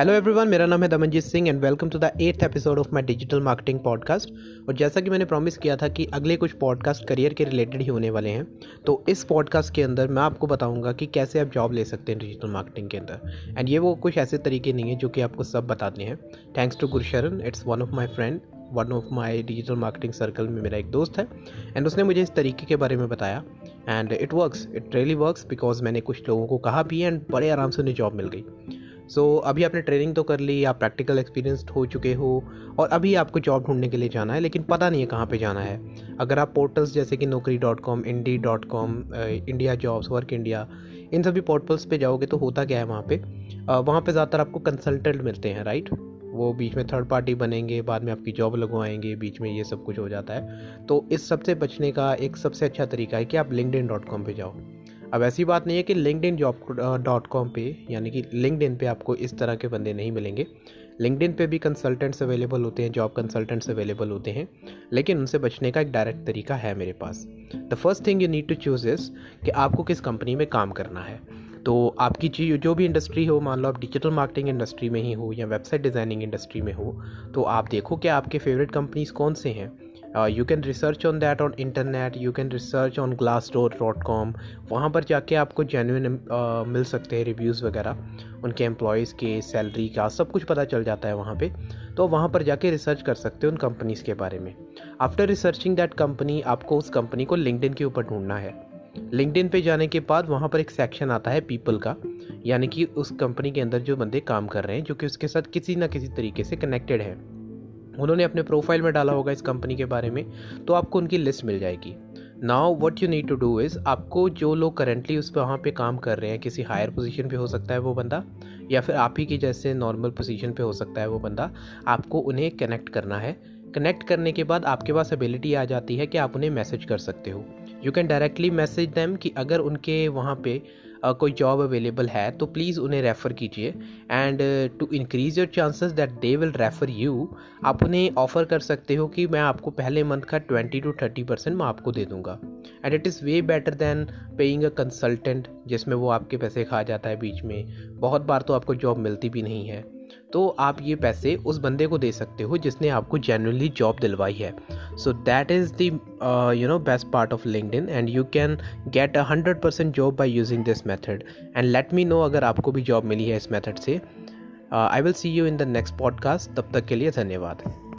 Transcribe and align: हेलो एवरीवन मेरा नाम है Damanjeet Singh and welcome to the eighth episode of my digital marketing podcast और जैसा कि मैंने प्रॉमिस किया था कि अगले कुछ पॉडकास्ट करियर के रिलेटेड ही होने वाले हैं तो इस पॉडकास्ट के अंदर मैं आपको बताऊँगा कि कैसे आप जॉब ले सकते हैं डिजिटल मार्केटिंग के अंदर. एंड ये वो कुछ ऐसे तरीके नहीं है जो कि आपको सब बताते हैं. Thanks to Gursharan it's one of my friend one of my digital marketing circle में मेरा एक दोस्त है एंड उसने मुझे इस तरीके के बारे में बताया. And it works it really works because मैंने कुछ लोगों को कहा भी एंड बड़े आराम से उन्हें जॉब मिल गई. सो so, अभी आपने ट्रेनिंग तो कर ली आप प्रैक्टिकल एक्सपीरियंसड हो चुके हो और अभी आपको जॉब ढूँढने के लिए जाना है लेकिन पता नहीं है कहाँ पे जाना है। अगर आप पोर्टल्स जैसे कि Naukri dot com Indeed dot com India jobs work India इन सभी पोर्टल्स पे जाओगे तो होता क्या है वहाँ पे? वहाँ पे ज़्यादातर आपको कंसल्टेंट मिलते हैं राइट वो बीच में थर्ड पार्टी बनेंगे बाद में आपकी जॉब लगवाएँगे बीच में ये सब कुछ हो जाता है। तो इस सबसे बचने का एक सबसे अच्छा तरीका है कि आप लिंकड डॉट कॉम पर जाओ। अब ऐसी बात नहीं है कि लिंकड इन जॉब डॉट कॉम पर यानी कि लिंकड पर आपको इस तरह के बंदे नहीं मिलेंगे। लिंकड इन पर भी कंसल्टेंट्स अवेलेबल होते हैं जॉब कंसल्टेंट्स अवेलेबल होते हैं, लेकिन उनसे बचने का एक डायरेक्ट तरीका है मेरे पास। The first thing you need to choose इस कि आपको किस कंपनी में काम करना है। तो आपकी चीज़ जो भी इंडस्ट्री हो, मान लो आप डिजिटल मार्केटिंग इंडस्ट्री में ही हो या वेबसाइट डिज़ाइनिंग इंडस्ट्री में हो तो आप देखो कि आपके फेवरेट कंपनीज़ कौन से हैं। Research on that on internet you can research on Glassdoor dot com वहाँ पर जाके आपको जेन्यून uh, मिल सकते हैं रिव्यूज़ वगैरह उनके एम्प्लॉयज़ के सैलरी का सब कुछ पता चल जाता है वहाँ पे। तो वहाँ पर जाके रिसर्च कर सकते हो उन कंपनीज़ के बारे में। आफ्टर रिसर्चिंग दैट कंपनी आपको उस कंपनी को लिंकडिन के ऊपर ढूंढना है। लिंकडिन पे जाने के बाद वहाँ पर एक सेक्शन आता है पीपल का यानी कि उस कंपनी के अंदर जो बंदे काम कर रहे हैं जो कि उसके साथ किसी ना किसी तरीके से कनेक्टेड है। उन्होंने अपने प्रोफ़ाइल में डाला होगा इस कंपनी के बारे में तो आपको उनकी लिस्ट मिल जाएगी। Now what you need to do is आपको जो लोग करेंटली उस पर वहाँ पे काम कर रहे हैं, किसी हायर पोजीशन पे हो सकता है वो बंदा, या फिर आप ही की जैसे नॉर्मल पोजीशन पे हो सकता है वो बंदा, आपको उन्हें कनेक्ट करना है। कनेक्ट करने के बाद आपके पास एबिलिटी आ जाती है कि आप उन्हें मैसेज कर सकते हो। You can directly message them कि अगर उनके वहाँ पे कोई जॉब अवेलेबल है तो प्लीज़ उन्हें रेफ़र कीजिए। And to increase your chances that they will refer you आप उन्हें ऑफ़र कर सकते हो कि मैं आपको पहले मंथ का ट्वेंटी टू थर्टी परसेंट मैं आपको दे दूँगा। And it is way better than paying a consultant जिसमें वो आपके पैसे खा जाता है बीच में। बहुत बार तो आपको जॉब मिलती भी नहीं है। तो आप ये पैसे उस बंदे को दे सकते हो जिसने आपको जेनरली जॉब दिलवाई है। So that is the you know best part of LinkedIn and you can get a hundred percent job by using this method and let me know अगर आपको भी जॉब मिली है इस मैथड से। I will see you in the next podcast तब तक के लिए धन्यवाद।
हेलो 0.00 0.12
एवरीवन 0.12 0.48
मेरा 0.48 0.66
नाम 0.66 0.82
है 0.82 0.88
Damanjeet 0.88 1.22
Singh 1.22 1.48
and 1.48 1.60
welcome 1.60 1.88
to 1.88 1.98
the 1.98 2.10
eighth 2.20 2.42
episode 2.42 2.78
of 2.78 2.88
my 2.92 3.02
digital 3.02 3.40
marketing 3.40 3.80
podcast 3.80 4.30
और 4.68 4.74
जैसा 4.74 5.00
कि 5.00 5.10
मैंने 5.10 5.24
प्रॉमिस 5.24 5.56
किया 5.56 5.76
था 5.76 5.88
कि 5.88 6.06
अगले 6.14 6.36
कुछ 6.36 6.52
पॉडकास्ट 6.52 7.06
करियर 7.08 7.34
के 7.34 7.44
रिलेटेड 7.44 7.82
ही 7.82 7.86
होने 7.86 8.10
वाले 8.10 8.30
हैं 8.30 8.46
तो 8.86 9.04
इस 9.08 9.24
पॉडकास्ट 9.24 9.74
के 9.74 9.82
अंदर 9.82 10.08
मैं 10.08 10.22
आपको 10.22 10.46
बताऊँगा 10.46 10.92
कि 10.92 11.06
कैसे 11.06 11.40
आप 11.40 11.50
जॉब 11.54 11.72
ले 11.72 11.84
सकते 11.84 12.12
हैं 12.12 12.18
डिजिटल 12.20 12.48
मार्केटिंग 12.48 12.88
के 12.90 12.96
अंदर. 12.96 13.54
एंड 13.58 13.68
ये 13.68 13.78
वो 13.78 13.94
कुछ 13.94 14.18
ऐसे 14.18 14.38
तरीके 14.38 14.72
नहीं 14.72 14.90
है 14.90 14.96
जो 14.96 15.08
कि 15.08 15.20
आपको 15.20 15.44
सब 15.44 15.66
बताते 15.66 16.02
हैं. 16.02 16.16
Thanks 16.58 16.78
to 16.80 16.88
Gursharan 16.88 17.40
it's 17.46 17.66
one 17.66 17.82
of 17.82 17.90
my 17.90 18.06
friend 18.06 18.40
one 18.72 18.92
of 18.92 19.14
my 19.14 19.42
digital 19.42 19.76
marketing 19.76 20.12
circle 20.12 20.48
में 20.48 20.62
मेरा 20.62 20.78
एक 20.78 20.90
दोस्त 20.90 21.18
है 21.18 21.28
एंड 21.76 21.86
उसने 21.86 22.02
मुझे 22.02 22.22
इस 22.22 22.34
तरीके 22.34 22.66
के 22.66 22.76
बारे 22.76 22.96
में 22.96 23.08
बताया. 23.08 23.44
And 23.88 24.12
it 24.12 24.34
works 24.34 24.68
it 24.74 24.94
really 24.94 25.14
works 25.14 25.46
because 25.46 25.84
मैंने 25.84 26.00
कुछ 26.00 26.28
लोगों 26.28 26.46
को 26.46 26.58
कहा 26.58 26.82
भी 26.82 27.00
एंड 27.00 27.24
बड़े 27.30 27.50
आराम 27.50 27.70
से 27.70 27.82
उन्हें 27.82 27.94
जॉब 27.94 28.14
मिल 28.14 28.28
गई. 28.28 28.44
सो 29.10 29.22
so, 29.36 29.48
अभी 29.48 29.64
आपने 29.64 29.80
ट्रेनिंग 29.82 30.14
तो 30.14 30.22
कर 30.22 30.40
ली 30.40 30.64
आप 30.64 30.78
प्रैक्टिकल 30.78 31.18
एक्सपीरियंसड 31.18 31.70
हो 31.70 31.84
चुके 31.86 32.12
हो 32.14 32.28
और 32.78 32.88
अभी 32.88 33.14
आपको 33.14 33.40
जॉब 33.40 33.64
ढूँढने 33.66 33.88
के 33.88 33.96
लिए 33.96 34.08
जाना 34.08 34.34
है 34.34 34.40
लेकिन 34.40 34.62
पता 34.62 34.90
नहीं 34.90 35.00
है 35.00 35.06
कहाँ 35.06 35.26
पे 35.26 35.38
जाना 35.38 35.60
है। 35.60 36.16
अगर 36.20 36.38
आप 36.38 36.52
पोर्टल्स 36.54 36.92
जैसे 36.92 37.16
कि 37.16 37.26
Naukri 37.26 37.58
dot 37.58 37.80
com 37.80 38.04
Indeed 38.04 38.36
dot 38.38 38.64
com 38.64 38.96
India 39.14 39.74
jobs 39.74 40.10
work 40.10 40.32
India 40.32 40.66
इन 41.12 41.22
सभी 41.22 41.40
पोर्टल्स 41.40 41.84
पे 41.84 41.98
जाओगे 41.98 42.26
तो 42.26 42.36
होता 42.36 42.64
क्या 42.64 42.78
है 42.78 42.84
वहाँ 42.84 43.02
पे? 43.02 43.16
वहाँ 43.82 44.00
पे 44.00 44.12
ज़्यादातर 44.12 44.40
आपको 44.40 44.60
कंसल्टेंट 44.60 45.22
मिलते 45.22 45.48
हैं 45.48 45.64
राइट 45.64 45.90
वो 46.32 46.52
बीच 46.52 46.74
में 46.74 46.86
थर्ड 46.86 47.08
पार्टी 47.08 47.34
बनेंगे 47.34 47.82
बाद 47.82 48.02
में 48.02 48.12
आपकी 48.12 48.32
जॉब 48.32 48.56
लगवाएँगे 48.56 49.14
बीच 49.16 49.40
में 49.40 49.50
ये 49.50 49.64
सब 49.64 49.84
कुछ 49.84 49.98
हो 49.98 50.08
जाता 50.08 50.34
है। 50.34 50.86
तो 50.86 51.04
इस 51.12 51.28
सबसे 51.28 51.54
बचने 51.54 51.92
का 51.92 52.12
एक 52.14 52.36
सबसे 52.36 52.64
अच्छा 52.64 52.86
तरीका 52.86 53.16
है 53.16 53.24
कि 53.24 53.36
आप 53.36 53.52
लिंकड 53.52 53.88
डॉट 53.88 54.04
कॉम 54.04 54.24
पर 54.24 54.32
जाओ। 54.32 54.54
अब 55.12 55.22
ऐसी 55.22 55.44
बात 55.44 55.66
नहीं 55.66 55.76
है 55.76 55.82
कि 55.82 55.94
लिंकड 55.94 56.24
इन 56.24 56.36
जॉब 56.36 56.66
डॉट 57.04 57.26
कॉम 57.26 57.48
पर 57.48 57.86
यानी 57.90 58.10
कि 58.10 58.22
लिंकड 58.34 58.78
पर 58.78 58.86
आपको 58.86 59.14
इस 59.16 59.38
तरह 59.38 59.54
के 59.54 59.68
बंदे 59.68 59.92
नहीं 59.92 60.12
मिलेंगे। 60.12 60.46
लिंकड 61.00 61.22
इन 61.22 61.32
पर 61.32 61.46
भी 61.46 61.58
कंसल्टेंट्स 61.58 62.22
अवेलेबल 62.22 62.64
होते 62.64 62.82
हैं 62.82 62.92
जॉब 62.92 63.12
कंसल्टेंट्स 63.12 63.70
अवेलेबल 63.70 64.10
होते 64.10 64.30
हैं, 64.30 64.48
लेकिन 64.92 65.18
उनसे 65.18 65.38
बचने 65.38 65.70
का 65.70 65.80
एक 65.80 65.92
डायरेक्ट 65.92 66.26
तरीका 66.26 66.54
है 66.56 66.74
मेरे 66.74 66.92
पास। 66.92 67.26
The 67.54 67.74
first 67.74 68.06
thing 68.06 68.22
you 68.22 68.28
need 68.28 68.48
to 68.48 68.54
choose 68.56 68.88
इस 68.88 69.08
कि 69.44 69.50
आपको 69.52 69.82
किस 69.82 70.00
कंपनी 70.00 70.34
में 70.34 70.46
काम 70.48 70.70
करना 70.72 71.00
है। 71.00 71.20
तो 71.64 71.96
आपकी 72.00 72.28
चीज़ 72.28 72.56
जो 72.56 72.74
भी 72.74 72.84
इंडस्ट्री 72.84 73.24
हो, 73.26 73.40
मान 73.40 73.60
लो 73.60 73.68
आप 73.68 73.80
डिजिटल 73.80 74.10
मार्केटिंग 74.10 74.48
इंडस्ट्री 74.48 74.90
में 74.90 75.02
ही 75.02 75.12
हो 75.12 75.32
या 75.32 75.46
वेबसाइट 75.46 75.82
डिज़ाइनिंग 75.82 76.22
इंडस्ट्री 76.22 76.60
में 76.60 76.72
हो 76.72 76.92
तो 77.34 77.42
आप 77.42 77.68
देखो 77.70 77.96
कि 77.96 78.08
आपके 78.10 78.38
फेवरेट 78.38 78.70
कंपनीज़ 78.70 79.12
कौन 79.12 79.34
से 79.34 79.50
हैं। 79.50 79.70
Research 80.16 81.06
on 81.06 81.18
that 81.18 81.42
on 81.42 81.54
internet 81.58 82.16
you 82.16 82.32
can 82.32 82.50
research 82.50 82.98
on 82.98 83.12
Glassdoor 83.52 83.70
dot 83.70 84.02
com 84.02 84.34
वहाँ 84.70 84.90
पर 84.90 85.04
जाके 85.04 85.34
आपको 85.34 85.64
जेन्यून 85.64 86.16
uh, 86.16 86.68
मिल 86.68 86.84
सकते 86.84 87.16
हैं 87.16 87.24
रिव्यूज़ 87.24 87.64
वगैरह 87.64 87.96
उनके 88.44 88.64
एम्प्लॉयज़ 88.64 89.14
के 89.14 89.40
सैलरी 89.42 89.88
का 89.88 90.08
सब 90.08 90.30
कुछ 90.30 90.44
पता 90.44 90.64
चल 90.64 90.84
जाता 90.84 91.08
है 91.08 91.16
वहाँ 91.16 91.36
पे। 91.36 91.52
तो 91.96 92.08
वहाँ 92.08 92.28
पर 92.28 92.42
जाके 92.42 92.70
रिसर्च 92.70 93.02
कर 93.02 93.14
सकते 93.14 93.46
हो 93.46 93.50
उन 93.50 93.56
कंपनीज़ 93.56 94.04
के 94.04 94.14
बारे 94.14 94.38
में। 94.38 94.54
आफ्टर 95.00 95.26
रिसर्चिंग 95.26 95.76
दैट 95.76 95.94
कंपनी 95.94 96.40
आपको 96.40 96.78
उस 96.78 96.90
कंपनी 96.90 97.24
को 97.24 97.36
लिंकडिन 97.36 97.74
के 97.74 97.84
ऊपर 97.84 98.02
ढूंढना 98.02 98.36
है। 98.36 98.54
लिंकडिन 99.12 99.48
पे 99.48 99.62
जाने 99.62 99.86
के 99.86 100.00
बाद 100.00 100.28
वहाँ 100.28 100.48
पर 100.48 100.60
एक 100.60 100.70
सेक्शन 100.70 101.10
आता 101.10 101.30
है 101.30 101.40
पीपल 101.40 101.78
का 101.78 101.96
यानी 102.46 102.66
कि 102.66 102.84
उस 102.84 103.10
कंपनी 103.10 103.50
के 103.50 103.60
अंदर 103.60 103.78
जो 103.78 103.96
बंदे 103.96 104.20
काम 104.20 104.46
कर 104.46 104.64
रहे 104.64 104.76
हैं 104.76 104.84
जो 104.84 104.94
कि 104.94 105.06
उसके 105.06 105.28
साथ 105.28 105.42
किसी 105.42 105.76
ना 105.76 105.86
किसी 105.86 106.08
तरीके 106.08 106.44
से 106.44 106.56
कनेक्टेड 106.56 107.02
है। 107.02 107.39
उन्होंने 108.00 108.24
अपने 108.24 108.42
प्रोफ़ाइल 108.42 108.82
में 108.82 108.92
डाला 108.92 109.12
होगा 109.12 109.32
इस 109.32 109.42
कंपनी 109.42 109.76
के 109.76 109.84
बारे 109.84 110.10
में 110.10 110.24
तो 110.66 110.74
आपको 110.74 110.98
उनकी 110.98 111.18
लिस्ट 111.18 111.44
मिल 111.44 111.58
जाएगी। 111.58 111.94
Now 112.44 112.74
what 112.80 113.02
you 113.02 113.08
need 113.08 113.28
to 113.28 113.34
do 113.36 113.60
is 113.60 113.78
आपको 113.86 114.28
जो 114.30 114.54
लोग 114.54 114.76
करेंटली 114.76 115.16
उस 115.16 115.30
पर 115.30 115.40
वहाँ 115.40 115.56
पे 115.58 115.70
काम 115.70 115.96
कर 115.98 116.18
रहे 116.18 116.30
हैं, 116.30 116.38
किसी 116.40 116.62
हायर 116.62 116.90
पोजीशन 116.90 117.28
पे 117.28 117.36
हो 117.36 117.46
सकता 117.46 117.74
है 117.74 117.80
वो 117.80 117.94
बंदा, 117.94 118.22
या 118.70 118.80
फिर 118.80 118.96
आप 118.96 119.14
ही 119.18 119.26
की 119.26 119.38
जैसे 119.38 119.74
नॉर्मल 119.74 120.10
पोजीशन 120.10 120.52
पे 120.52 120.62
हो 120.62 120.72
सकता 120.72 121.00
है 121.00 121.08
वो 121.08 121.18
बंदा, 121.18 121.50
आपको 121.86 122.18
उन्हें 122.20 122.50
कनेक्ट 122.50 122.88
करना 122.88 123.18
है। 123.18 123.32
कनेक्ट 123.74 124.02
करने 124.02 124.32
के 124.32 124.44
बाद 124.44 124.64
आपके 124.64 124.92
पास 124.92 125.12
एबिलिटी 125.12 125.52
आ 125.54 125.64
जाती 125.64 125.96
है 125.96 126.06
कि 126.06 126.18
आप 126.18 126.36
उन्हें 126.36 126.50
मैसेज 126.50 126.84
कर 126.84 126.98
सकते 126.98 127.30
हो। 127.30 127.44
You 127.84 127.92
can 127.92 128.06
directly 128.06 128.50
message 128.50 128.88
them 128.90 129.14
कि 129.16 129.32
अगर 129.36 129.58
उनके 129.60 130.06
वहाँ 130.08 130.34
पे 130.44 130.62
कोई 131.04 131.32
जॉब 131.32 131.60
अवेलेबल 131.60 132.08
है 132.08 132.30
तो 132.30 132.46
प्लीज़ 132.46 132.80
उन्हें 132.80 133.00
रेफ़र 133.02 133.32
कीजिए। 133.32 133.68
And 134.10 134.38
to 134.78 134.88
increase 134.92 135.38
your 135.40 135.48
chances 135.48 135.92
that 135.92 136.10
they 136.20 136.34
will 136.36 136.52
refer 136.52 136.90
you 136.90 137.28
आप 137.64 137.82
उन्हें 137.84 138.14
ऑफ़र 138.18 138.44
कर 138.44 138.60
सकते 138.60 138.94
हो 138.94 139.06
कि 139.08 139.26
मैं 139.26 139.40
आपको 139.40 139.70
पहले 139.70 140.04
मंथ 140.04 140.22
का 140.22 140.38
ट्वेंटी 140.38 140.80
टू 140.80 140.92
थर्टी 140.92 141.24
परसेंट 141.24 141.56
मैं 141.56 141.66
आपको 141.66 141.92
दे 141.92 142.04
दूँगा। 142.04 142.38
And 142.84 142.94
it 142.94 143.06
is 143.06 143.24
way 143.24 143.40
better 143.42 143.74
than 143.74 144.04
paying 144.38 144.64
a 144.64 144.68
consultant 144.78 145.48
जिसमें 145.66 145.96
वो 145.96 146.08
आपके 146.08 146.36
पैसे 146.36 146.64
खा 146.64 146.82
जाता 146.82 147.10
है 147.10 147.16
बीच 147.16 147.42
में। 147.42 147.90
बहुत 148.00 148.22
बार 148.22 148.42
तो 148.42 148.54
आपको 148.54 148.74
जॉब 148.74 148.98
मिलती 148.98 149.28
भी 149.28 149.42
नहीं 149.42 149.66
है। 149.68 149.99
तो 150.32 150.46
आप 150.58 150.78
ये 150.82 150.94
पैसे 150.96 151.34
उस 151.36 151.58
बंदे 151.58 151.86
को 151.86 151.98
दे 151.98 152.12
सकते 152.12 152.42
हो 152.42 152.58
जिसने 152.58 152.88
आपको 152.88 153.18
जेनरली 153.18 153.68
जॉब 153.68 153.96
दिलवाई 154.00 154.32
है। 154.32 154.54
So 154.96 155.12
that 155.12 155.50
is 155.50 155.72
the 155.72 155.82
you 156.56 156.68
know 156.68 156.78
best 156.78 157.06
part 157.12 157.32
of 157.32 157.48
LinkedIn 157.74 157.88
and 157.88 158.08
you 158.08 158.24
can 158.24 158.56
get 158.88 159.16
a 159.16 159.22
hundred 159.22 159.60
percent 159.60 159.94
job 159.94 160.16
by 160.16 160.30
using 160.30 160.64
this 160.64 160.86
method 160.86 161.24
and 161.56 161.66
let 161.66 161.94
me 161.94 162.04
know 162.04 162.20
अगर 162.20 162.44
आपको 162.44 162.72
भी 162.72 162.82
जॉब 162.82 163.04
मिली 163.04 163.28
है 163.28 163.36
इस 163.36 163.52
मैथड 163.52 163.78
से। 163.78 164.00
I 164.72 165.00
will 165.02 165.12
see 165.12 165.30
you 165.30 165.46
in 165.46 165.56
the 165.56 165.62
next 165.68 165.96
podcast 165.98 166.50
तब 166.50 166.70
तक 166.72 166.84
के 166.86 166.96
लिए 166.96 167.10
धन्यवाद। 167.10 167.89